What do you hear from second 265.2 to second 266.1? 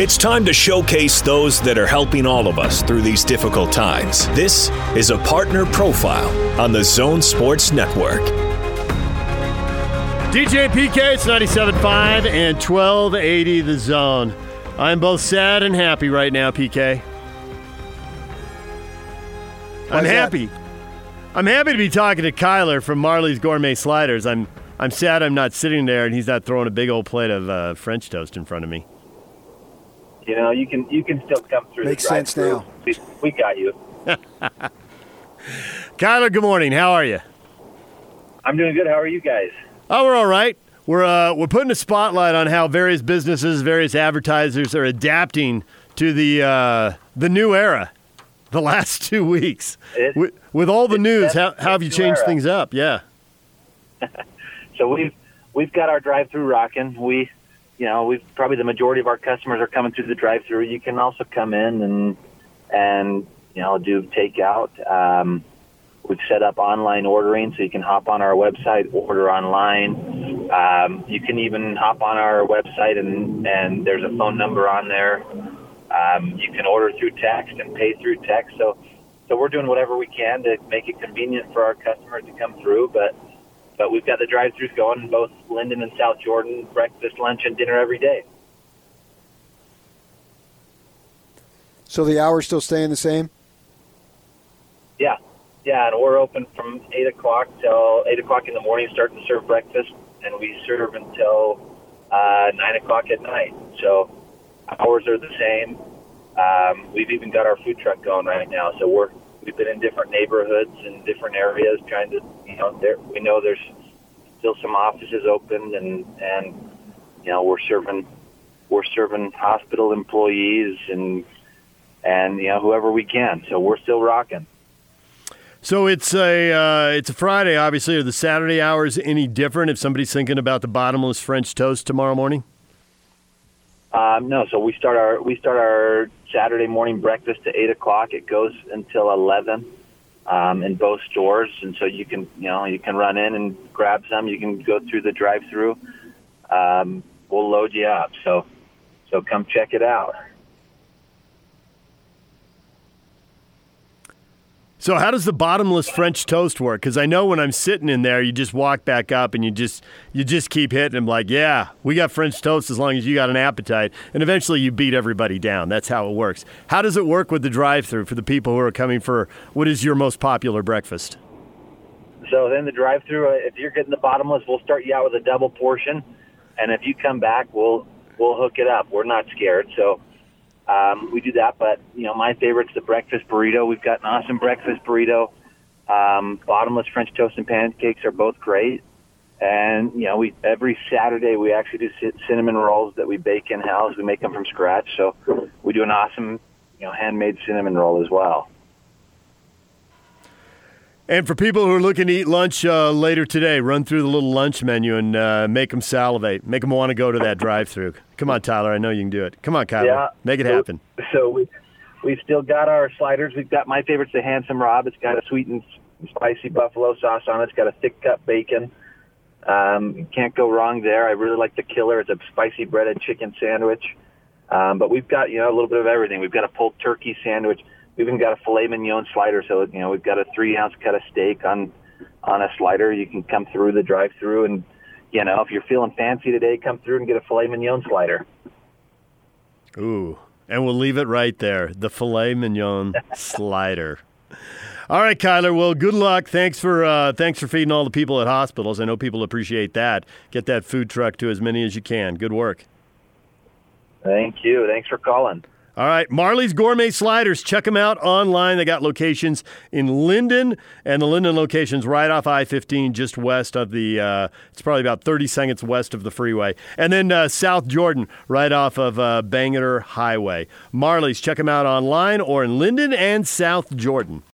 seconds west of the